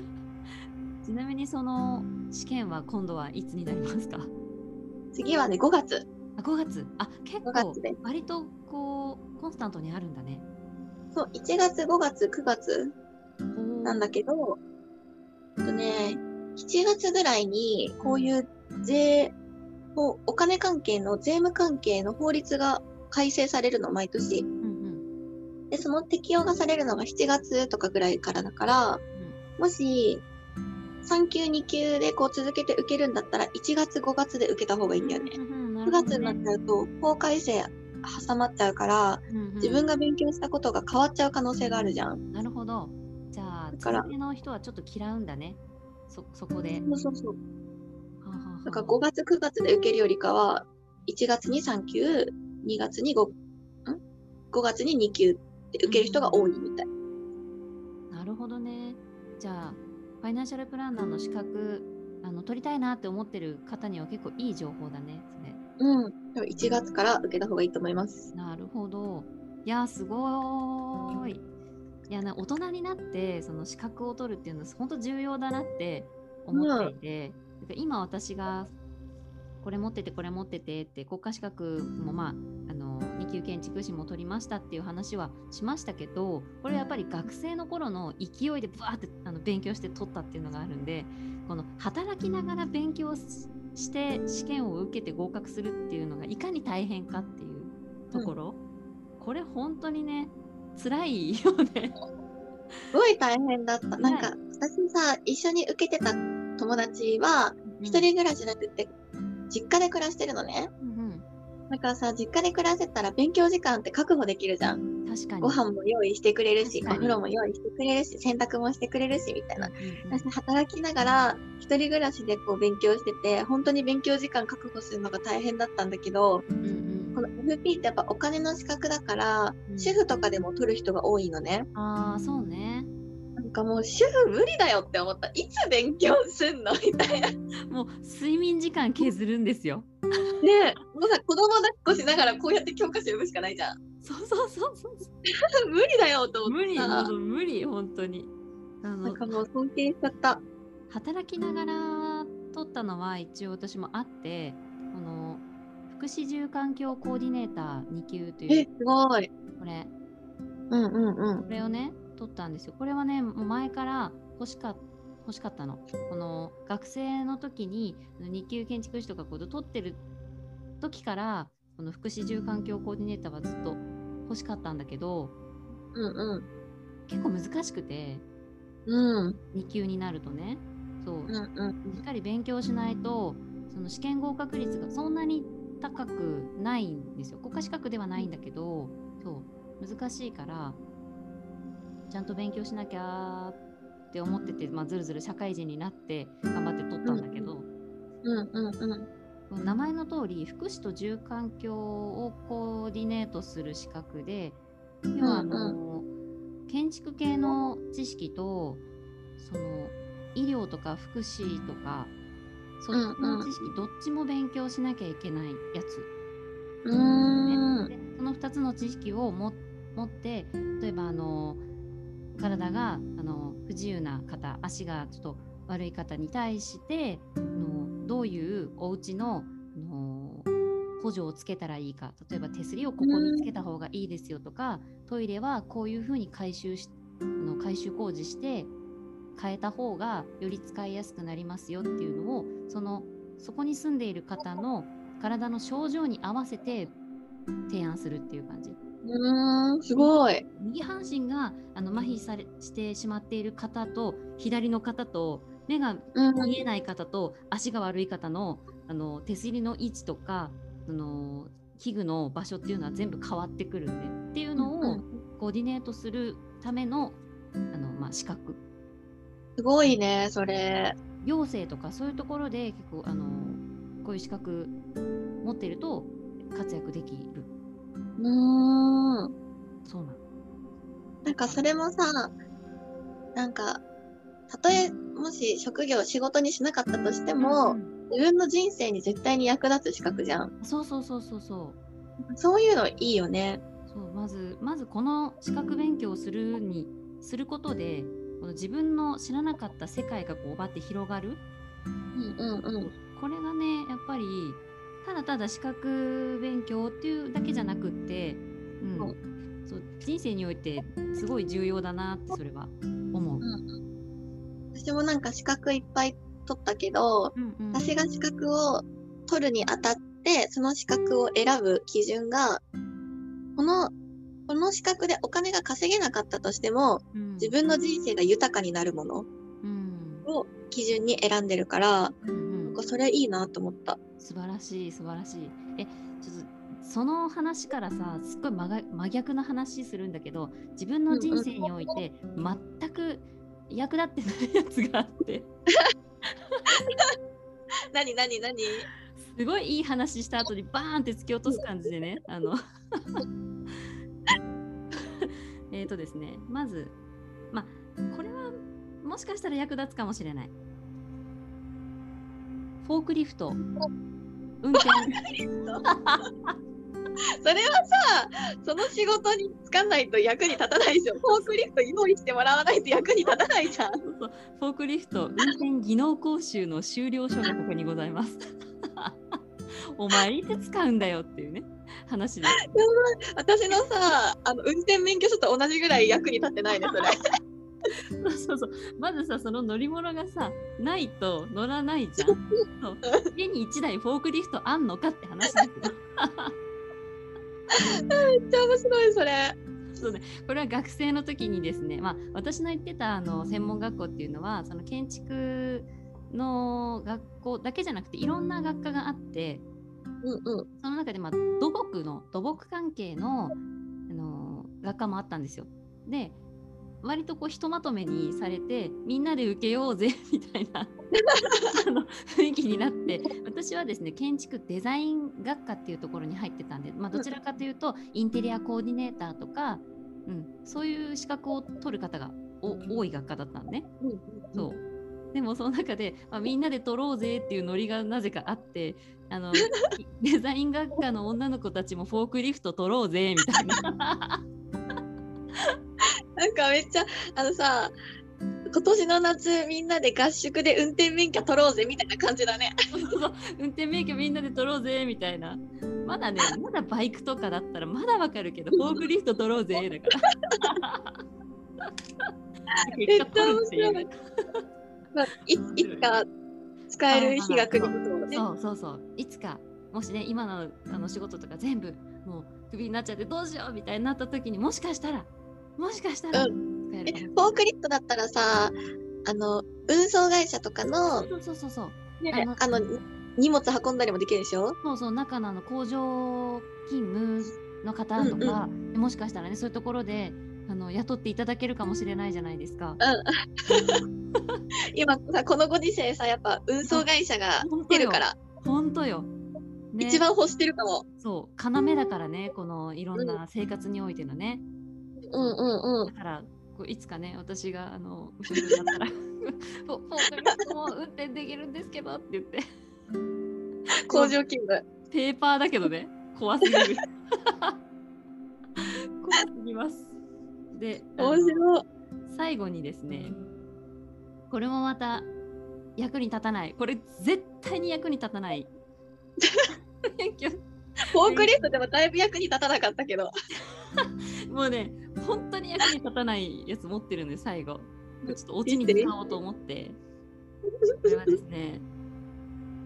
[1.05, 4.25] ちなみにその試験は今度はいつになりますか？
[5.11, 6.07] 次はね、5月。
[6.37, 6.85] あ5月。
[6.97, 7.75] あ結5構。
[8.03, 10.41] 割とこうコンスタントにあるんだね。
[11.13, 12.91] そう、1月、5月、9月
[13.83, 14.57] なんだけど、
[15.57, 16.17] えっとね、
[16.55, 18.47] 7月ぐらいに、こういう
[18.81, 19.33] 税、
[19.95, 24.39] おお金関係の税務関係の法律が改正されるの、毎年。
[24.39, 24.73] うんうん
[25.69, 28.99] で、その適用がされるのが7月とかぐらいからだから、
[29.57, 30.21] もし、
[31.09, 35.31] 3級、2級でこう続けて受けるんだったら、1月、5月で受けた方がいいんだよね。
[35.31, 37.63] 9月になっちゃうと、法改正
[38.27, 39.21] 挟まっちゃうから、
[39.55, 42.31] 自分が勉強したことが変わっちゃう可能性があるじゃん。
[42.31, 42.89] なるほど
[43.77, 45.55] じゃあだから続けの人はちょっと嫌うんだね
[46.09, 47.33] そそこでそうそうそう。
[47.33, 47.35] は
[48.25, 50.65] あはあはあだから5月、9月で受けるよりかは、
[51.07, 52.03] 1月に3級、
[52.65, 53.33] 2月に5、ん
[54.51, 55.33] ?5 月に2級っ
[55.71, 56.87] て受ける人が多いみたい。
[58.11, 58.95] なるほどね
[59.39, 59.73] じゃあ
[60.21, 61.81] ファイナンシャルプランナーの資格
[62.23, 66.33] あの取りたいなって思ってる方には結構いい情報だねそれうん。
[66.33, 68.33] でも1月から受けた方がいいと思います。
[68.35, 69.25] なるほど。
[69.65, 71.52] いや、すごーい。
[72.09, 76.05] いやな、大人になって、その資格を取るっていうのは、本当重要だなって
[76.45, 77.27] 思っていて、
[77.61, 78.67] だから今私が、
[79.63, 91.05] これ持ってて、これ持っててって、国家資格もまあ、あの、2級建築士も取りましたっていう話はしましたけどこれやっぱり学生の頃の勢いでバーってあの勉強して取ったっていうのがあるんで
[91.47, 98.55] この働きながら勉強して試験を受けて合格するっていうのがいかに大変かっていうところ、
[99.19, 100.29] うん、これ本当にね
[100.81, 101.93] 辛いよね。
[102.91, 103.87] すごい大変だった。
[103.87, 106.13] なんか私さ一緒に受けてた
[106.57, 108.87] 友達は一人暮らしじゃなくて
[109.49, 110.69] 実家で暮らしてるのね。
[110.81, 110.93] うん
[111.73, 115.07] だからさ、実家で暮らせたら勉強時間って確保できるじゃん。
[115.07, 115.41] 確かに。
[115.41, 119.69] ご飯も用意してくれるし、お風呂も用意してくれるし、洗濯もしてくれるし、みたいな。
[119.69, 126.92] うんうん、働きながら、一人暮らしでこう勉強してて、本当に勉強時間確保するのが大変だったんだけど、うんうん、
[127.45, 131.65] FP ってやっぱお金の資格だから、うん、主婦とかでも取る人が多いのね。
[131.75, 132.83] ああ、そうね。
[133.35, 135.29] なんかもう主婦無理だよって思った。
[135.33, 137.29] いつ勉強すんのみたいな。
[137.69, 139.83] もう睡眠時間削るんですよ。
[140.43, 143.77] ねもうさ子供抱っこしながらこうやって教科書読むしかないじゃん。
[144.01, 144.97] そうそうそうそう。
[145.69, 146.79] 無理だよと思って無理
[147.19, 148.25] 無理本当に。
[148.83, 150.41] あのなんかもう尊敬しちゃった。
[150.89, 154.53] 働きながら取ったのは一応私もあって
[154.93, 155.22] この
[156.03, 158.53] 福祉住環境コーディネーター2級という。
[158.59, 159.31] えすごい。
[159.57, 159.87] これ。
[160.69, 161.43] うんうんうん。
[161.43, 162.73] これをね取ったんですよ。
[162.77, 164.79] これはねもう前から欲しかった
[165.19, 165.77] 欲しかったの。
[166.09, 169.95] この学生の時に2級建築士とかこう取ってる
[170.81, 173.77] 時からこの福祉住環境コーディネーターはずっと
[174.23, 175.29] 欲しかったんだけど、
[175.95, 176.43] うんうん、
[177.07, 178.17] 結構難しくて、
[178.87, 180.57] うん、2級になるとね。
[181.05, 183.37] そう、うんうん、しっかり勉強しないと
[183.73, 187.39] その試験合格率がそんなに高くないんですよ。
[187.39, 188.89] 国家資格ではないんだけど
[189.21, 189.43] そ
[189.81, 190.73] う難しいから
[192.09, 197.63] ちゃんと勉強しなきゃって思ってて、まあ、ずるずる社会人になって頑張って取ったんだけど、
[198.23, 198.71] うんうん
[199.51, 204.53] うん、名前の通り福祉と住環境をコーディネートする資格で
[205.03, 206.01] 要はあの、
[206.71, 208.77] 建築系の知識と
[209.51, 209.87] その
[210.35, 212.07] 医療とか福祉とか
[212.85, 216.23] そっちの知識どっちも勉強しなきゃいけないやつ。
[216.85, 220.45] うんね、その2つの知識を持って
[220.81, 221.55] 例えばあの
[222.37, 229.43] 体があの不自由な方足がちょっと悪い方に対してのどういうお家の
[229.77, 230.43] の
[231.01, 236.89] 補助をつけたらいいか例えば手すりをここにつけた方がいいですよとか、トイレはこういうふうに改修し
[237.21, 238.65] あの改修工事して
[239.41, 243.03] 変えた方がより使いやすくなりますよっていうのをその
[243.37, 244.85] そこに住んでいる方の
[245.21, 246.89] 体の症状に合わせて
[247.69, 248.71] 提案するっていう感じ。
[249.05, 250.45] うんすごい。
[250.61, 260.51] 右半身があの麻痺されしてしまっている方と左の方と目が見えない方と足が悪い方のあの手すりの位置とか
[260.87, 261.47] あの
[261.79, 264.99] 器具の場所っていうのは全部変わってくるんでっていうのを
[265.39, 267.13] コーディネートするための
[267.53, 268.55] あの、まあ、資格
[269.55, 273.25] すごいねそれ行政とかそういうところで結構あの
[274.03, 274.67] こういう資格
[275.45, 276.03] 持ってると
[276.55, 277.33] 活躍できる
[278.19, 279.31] うーん。
[279.85, 280.17] そうなの。
[281.25, 282.31] なんかそれもさ、
[283.35, 283.81] なんか、
[284.49, 290.59] たとえもし職業、仕事にしなかったとしても、うん、自分の人生に絶対に役立つ資格じゃん。
[290.63, 291.73] そうそうそうそうそ
[292.31, 292.37] う。
[292.37, 293.61] そういうのいいよね。
[293.85, 296.87] そうまずまずこの資格勉強をするに
[297.21, 298.03] することで
[298.43, 301.37] この自分の知らなかった世界がこうばって広がる、
[301.85, 304.25] うんうんうん、これがねやっぱり
[305.05, 310.83] ただただ資格勉強っていうだけじゃなくって、うん、そう人生において
[311.15, 312.67] すごい重要だなってそれは
[313.13, 313.39] 思う。
[313.39, 318.81] うん、私もなんか資格いっぱい取ったけど、うんうん、私が資格を
[319.25, 322.59] 取るにあたってその資格を選ぶ基準が
[323.55, 323.89] この
[324.53, 329.25] この資格でお金が稼げなかったとしても、うん、自分の人生が豊かになるもの
[330.27, 333.97] を基準に選んでるから、うんうん、なんかそれいいなと思った。
[334.19, 335.49] 素晴らしい素晴らしい。
[335.79, 335.89] えちょ
[336.33, 336.35] っ
[336.83, 342.55] とその話からさすっごい真逆な話するんだけど自分の人生において全
[342.91, 343.19] く
[343.71, 345.41] 役立ってないやつがあって。
[347.91, 348.63] 何何何？
[349.35, 352.53] すごいいい話した後にバーンって突き落とす感じでねあの
[355.73, 356.89] えっとですねまず
[357.51, 358.51] まあこれは
[359.03, 360.49] もしかしたら役立つかもしれない。
[362.87, 363.49] フォークリフト。
[363.49, 364.89] 運転。
[367.43, 368.29] それはさ
[368.65, 373.91] その仕事に就かないと役に立たないでしょフォークリフト用意してもらわないと役に立たないじゃん。
[373.91, 378.37] フォークリフト運転技能講習の修了書がここにございます。
[379.97, 381.63] お前いつ使うんだよっていうね
[382.13, 382.53] 話です。
[383.35, 387.09] 私のさ、あの運転免許証と同じぐらい役に立ってないね、それ。
[388.23, 388.71] そ うそうそう。
[388.99, 392.27] まずさ、その乗り物がさ、ないと乗らないじゃん。
[392.81, 392.97] そう
[393.35, 395.93] 家に1台フォークリフトあんのかって話だけど。
[398.01, 399.57] めっちゃ面白い、それ。
[400.47, 405.83] これは学生の時にですね、まあ、私の行ってたあの専門学校っていうのはその建築
[406.33, 409.61] の学校だけじゃなくていろんな学科があって、
[410.23, 410.67] うんうん。
[410.81, 415.65] その中で、まあ、土木の土木関係のあの学科もあったんですよ。
[416.07, 416.31] で
[417.03, 422.05] 割とこうひとまとめにされてみんなで受けようぜ みたいなあの
[422.37, 429.79] 雰囲気になって私はですね建築デザイン学科っていうところに入ってたんで、まあ、どちらかというとインテリアコーディネーターとか、
[430.27, 432.31] うん、そういう資格を取る方が
[432.61, 433.83] お多い学科だったんね。
[434.01, 434.19] うんうん
[434.55, 434.92] そう
[435.33, 438.95] でもその中で、まあ、みんなで撮ろうぜっていうノリがなぜかあって
[439.29, 439.51] あの
[440.21, 444.43] デザイン学科の女の子たちもフォークリフト撮ろうぜみたいな。
[446.35, 447.91] なんかめっちゃ、あのさ、
[448.73, 452.75] 今年の夏みんなで合宿で運転免許取ろうぜみたいな感じだね。
[452.91, 455.57] そうそう運転免許みんなで取ろうぜみたいな。
[456.07, 460.07] まだねまだバイクとかだったらまだわかるけどフォークリフト取ろうぜだか
[460.89, 461.13] ら。
[462.97, 463.93] 結果取るっていう。
[463.93, 464.07] ね
[465.13, 465.57] まあ、いい。
[465.57, 466.23] つか
[466.89, 468.37] 使える日が来ることをね。
[468.37, 468.99] そうそうそう。
[469.17, 469.59] いつか
[469.91, 471.93] もしね今のあの仕事とか全部
[472.25, 475.25] もうクビになっちゃってどうしようみたいになった時にもしかしたら
[475.77, 476.53] もしかしたらう使
[476.99, 477.25] えるかも。
[477.25, 478.71] えフォークリフトだったらさ、
[479.25, 481.89] あの、運送会社とかの、そうそうそうそ
[482.21, 482.99] うねあのあの、
[483.37, 484.75] 荷物運んだりもできるでしょ？
[484.83, 487.43] そうそう中のあの工場勤務
[487.85, 490.31] の方とか、もしかしたらねそういうところで
[490.69, 492.95] あの雇っていただけるかもしれないじゃないですか。
[494.95, 499.23] 今さ、このご時世さ、やっぱ運送会社がうん来てるから、本当よ。
[499.93, 501.05] ね、一番欲してるかも。
[501.19, 504.59] そう要だからねこのいろんな生活においてのね。
[505.31, 505.49] うんうん
[506.01, 506.13] うんだ。
[506.13, 506.43] から
[506.77, 509.99] こういつかね私があの後ろになったらフォー
[510.31, 512.57] クリフトも運転できるんですけどって言って
[514.07, 514.83] 工場勤務。
[515.11, 516.07] ペーパーだけどね
[516.39, 516.95] 怖すぎる怖
[519.37, 520.12] すぎます。
[520.79, 521.81] であの面白い。
[522.35, 523.31] 最後にですね
[524.49, 525.23] これもまた
[525.97, 526.75] 役に立たない。
[526.77, 528.67] これ絶対に役に立たない。
[531.11, 533.31] フォークリフトでもだいぶ役に立たなかったけど。
[534.49, 534.91] もうね
[535.27, 537.79] 本当に役に立たないやつ持ってるんで最後。
[538.25, 539.91] ちょっとオチに使おうと思って。
[541.01, 541.81] これはですね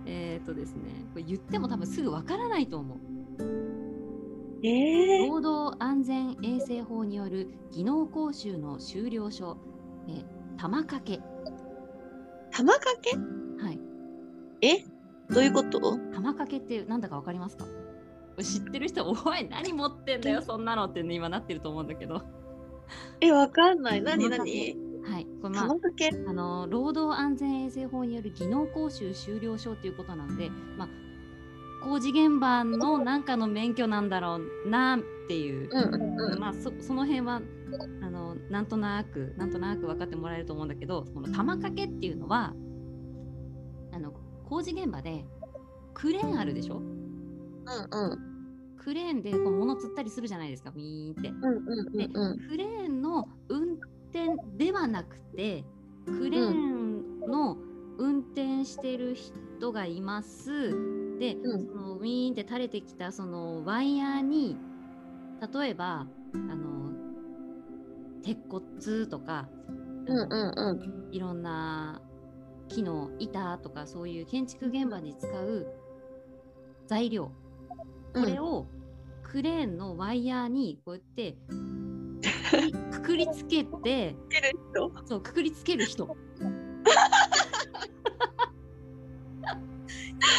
[0.06, 2.98] えっ、ー、とですねこれ言っても多分すぐわからないと思う
[4.64, 9.58] ええ労働安全衛生法による技能講習の終了書、
[10.08, 10.26] えー
[10.60, 11.22] 玉掛け。
[12.52, 13.16] 玉掛け？
[13.64, 13.80] はい。
[14.62, 14.84] え？
[15.30, 15.80] どういうこと？
[16.16, 17.66] 玉掛けってなんだかわかりますか？
[18.42, 22.24] 知ってる人おい何持ってんだよそんなのってね今なってると思うんだけど。
[23.22, 24.02] え、わかんない。
[24.02, 24.30] 何？
[24.30, 24.44] 何？
[24.52, 24.76] け。
[25.12, 25.28] はい。
[25.42, 26.10] これまあ玉掛け？
[26.28, 30.90] あの労働安全衛生法による技能講習終了証ということなので、まあ、
[31.82, 36.40] 工事現場のなんかの免許なんだろうなっていう、うんうんうん。
[36.40, 37.42] まあ、そその辺は
[38.02, 42.54] あのなんとなくなんとなく分かってもらえると思うんだけどこの玉掛けっていうのは
[43.92, 44.14] あの
[44.46, 45.26] 工事現場で
[45.94, 46.78] クレーンあるでしょ？
[46.78, 48.20] うんうん。
[48.78, 51.30] クレーンでこう物釣ったりするじゃないですかウィーンって。
[51.30, 52.40] うんうんうんうん。
[52.48, 53.74] クレーンの運
[54.12, 55.66] 転ではなくて
[56.06, 57.58] クレーンの
[57.98, 60.72] 運転してる人がいます。
[61.20, 61.66] で、うん。
[61.66, 64.58] そのウィーンって垂れてきたそのワイヤーに
[65.54, 66.92] 例えばあの
[68.24, 69.48] 鉄骨とか、
[70.08, 70.74] うんうんう
[71.10, 71.14] ん。
[71.14, 72.02] いろんな
[72.68, 75.68] 木の板とかそういう建築現場に使う
[76.88, 77.32] 材料。
[78.14, 78.68] これを
[79.24, 81.36] クレーンのワイヤーにこうやって
[82.92, 84.16] くくりつけて
[85.06, 86.16] そうくくりつける人。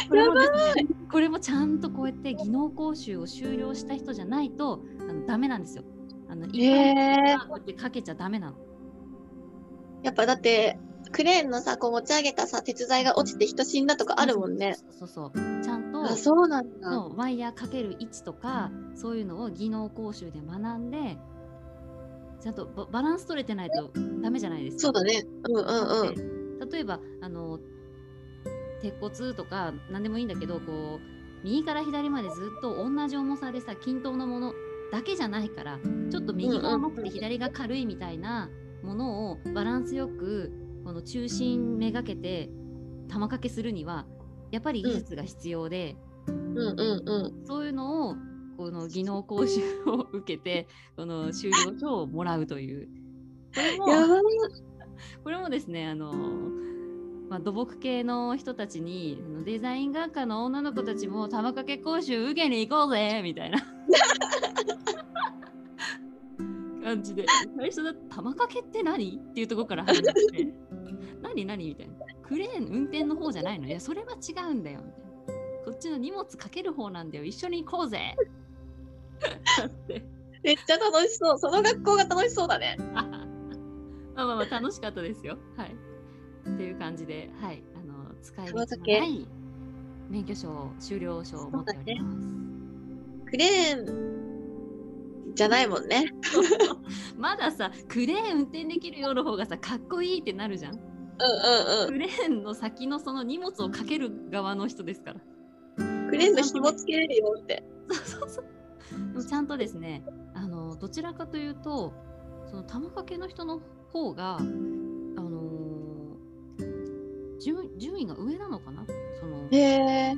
[0.09, 5.83] これもですねこれもちゃんとこうやって技能講習を修了した人じゃないとあのダメなんですよ。
[6.27, 8.57] あの一般こうやってかけちゃダメなの。
[10.03, 10.79] やっぱだって、
[11.11, 14.75] クレーンのさ、こう持ち上げたさ、鉄材が落ちて人死んだとかあるもんね。
[14.75, 15.63] そうそうそう。
[15.63, 16.89] ちゃんとあ、そうなんだ。
[16.89, 21.17] のワイヤーかける位置とかそういうのを技能講習で学んで
[22.41, 24.81] ちゃんとババランス取れてないとダメじゃないですか。
[24.81, 25.25] そうだね。
[25.49, 26.59] うんうんうん。
[26.59, 27.59] で例えばあの
[28.81, 34.53] 鉄骨とか何でもいいんだけどこう右から左までずっと同じ重さでさ均等なもの
[34.91, 38.49] だけじゃないからちょっと右が重くて左が軽いみたいな
[38.83, 40.51] ものをバランスよく
[40.83, 42.49] この中心めがけて
[43.07, 44.05] 玉掛けするには
[44.51, 45.95] やっぱり技術が必要で、
[46.27, 47.45] うんうんうん。
[47.45, 48.15] そういうのを
[48.57, 50.67] この技能講習を受けて
[50.97, 52.89] この修了書をもらうという
[53.53, 53.85] これも。
[55.23, 56.11] これもですねあの
[57.29, 63.59] まあ、土木系の人たちにデザイン学科の女の子たちも玉掛け講習受けに行こうぜみたいな。
[66.83, 67.25] 感じで。
[67.57, 69.19] 最初だ玉掛けって何？
[69.23, 70.47] っていうところから始まって。
[71.21, 71.69] 何何？
[71.69, 71.93] みたいな。
[72.23, 73.67] クレーン運転の方じゃないの？
[73.67, 74.81] いやそれは違うんだよ。
[74.83, 75.09] みたいな
[75.65, 77.23] こっちの荷物かける方なんだよ。
[77.23, 78.15] 一緒に行こうぜ。
[79.63, 80.03] って。
[80.41, 81.37] めっちゃ楽しそう。
[81.37, 82.75] その学校が楽しそうだね。
[82.95, 85.37] まあまあまあ楽しかったですよ。
[85.55, 85.88] はい。
[86.59, 89.27] っていう感じで、はい、あの使い道のない
[90.09, 92.17] 免許証修了証を持っております。
[93.27, 96.07] クレーンじゃないもんね。
[97.17, 100.73] まださ、クレーン運転できるようの方がさ、かっこいいってなるじゃん。
[100.73, 101.93] うんうんうん。
[101.93, 105.21] クレーンの先のその荷物をかける側の人ですから。
[106.09, 107.63] クレーンの紐つけれるよって。
[107.87, 108.45] そうそうそう。
[109.13, 110.03] でもちゃんとですね、
[110.33, 111.93] あのどちらかというと、
[112.47, 113.61] その玉掛けの人の
[113.93, 114.39] 方が、
[117.39, 118.85] 順順位が上なのかな？
[119.19, 120.17] そのへえ。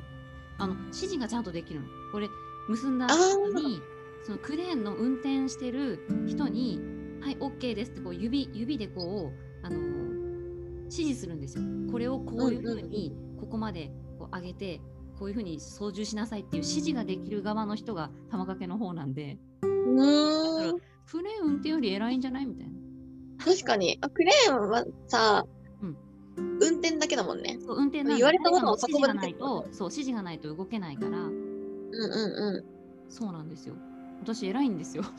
[0.58, 1.88] あの指示がちゃんとできるの。
[2.12, 2.28] これ
[2.68, 3.82] 結んだ後に
[4.24, 6.80] そのクレーンの運転してる人に
[7.22, 9.78] 「はい OK です」ってこう指指でこう、あの
[10.84, 11.64] 指示するんですよ。
[11.92, 14.82] これをこういうふうにここまでこう上げて
[15.18, 20.80] こういうふうに操縦しなさいっていう指示ができる側の人が玉掛けの方なんでうーん。
[21.08, 22.46] クレーン運転より偉いんじゃない？
[22.46, 22.74] みたいな。
[23.44, 23.98] 確かに。
[24.02, 25.46] あクレーンはさ、
[26.82, 27.58] 転だけだもんね。
[27.66, 33.12] そう運転言われたものを誰かの指示がない運ぶとそう指示がないと動けないからうんうんうん。
[33.12, 33.76] そうなんですよ。
[34.22, 35.04] 私偉いんですよ。
[35.04, 35.10] 工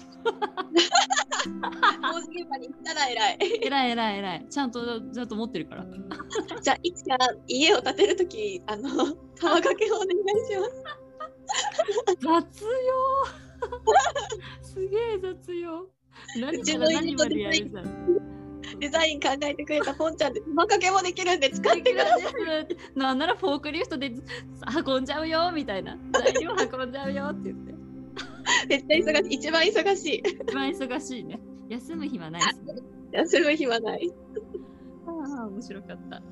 [2.21, 3.39] 事現場に行ったら偉い。
[3.63, 4.47] 偉い偉い偉い。
[4.49, 5.87] ちゃんとちゃんと持ってるから。
[6.63, 7.17] じゃあ、いつか
[7.49, 8.89] 家を建てるとき、あの、
[9.35, 10.11] 玉掛けをお願い
[10.47, 11.03] します。
[12.21, 12.73] 雑用
[14.63, 15.87] すげえ雑用
[16.37, 18.42] 何から何までやるじゃん。
[18.79, 22.23] デザイン考えてくれたポンちゃんで玉掛けもできるんで使ってください。
[22.99, 24.13] なんならフォークリフトで
[24.87, 27.75] 運んじゃうよみたいな材料運んじゃうよって言って
[28.69, 29.35] めっちゃ忙しい。
[29.35, 30.19] 一番忙しい。
[30.19, 32.83] 一番忙しいね休む暇ないですね
[33.13, 34.13] 休む暇ない。
[35.07, 36.23] ああ面白かった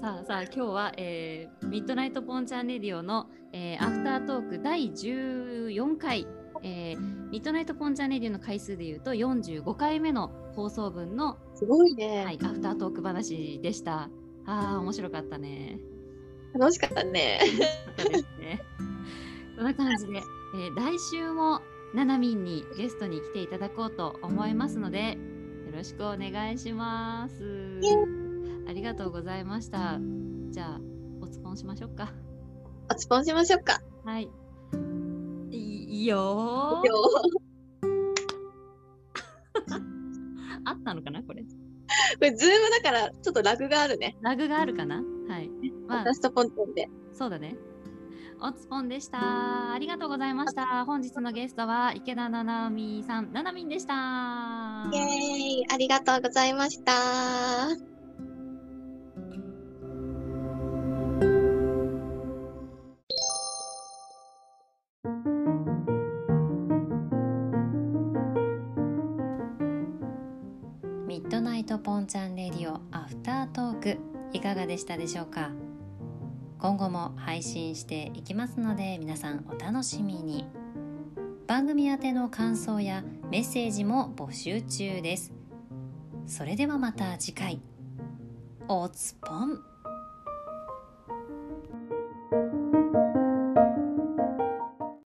[0.00, 6.26] さあさあ今日は、えーミッドナイトポンチャンレディオの、えーアフタートーク第14回、
[6.62, 12.24] えーミッドナイトポンチャンレディオの回数でいうと45回目の放送分のすごいね。
[12.24, 14.08] はい、アフタートーク話でした。
[14.46, 15.78] ああ、面白かったね。
[16.54, 17.40] 楽しかったね。
[17.40, 18.62] 楽しかったですね。
[19.56, 20.22] こんな感じで、
[20.54, 21.60] えー来週も
[21.94, 25.18] ななみんにゲストに来ていただこうと思いますので、
[25.66, 27.80] よろしくお願いします。
[28.66, 29.98] ありがとうございました。
[30.50, 30.80] じゃあ、
[31.20, 32.12] おつぽんしましょうか。
[32.90, 33.80] おつぽんしましょうか。
[34.04, 34.30] はい。
[36.06, 36.98] よー今
[40.70, 41.42] あったのかなこれ。
[41.42, 41.56] 日こ
[42.20, 44.16] れ、ズームだから、ちょっとラグがあるね。
[44.20, 45.02] ラグがあるかな？
[45.28, 45.50] はい。
[45.86, 46.88] まあ、私とポンちゃんで。
[47.12, 47.56] そうだね。
[48.40, 49.72] おつぽんでした。
[49.72, 50.84] ありがとうございました。
[50.84, 53.94] 本日のゲストは池田ななみさん、ななみんでした。
[54.92, 55.04] イエー
[55.62, 57.97] イありがとうございました。
[74.58, 75.52] がでしたでしょうか？
[76.58, 80.46] 今後も配信していきますので皆さんお楽しみに。
[81.46, 85.32] 番組宛ての感想やメッセージも募集中です。
[86.26, 87.60] それではまた次回。
[88.66, 89.67] おつぽん。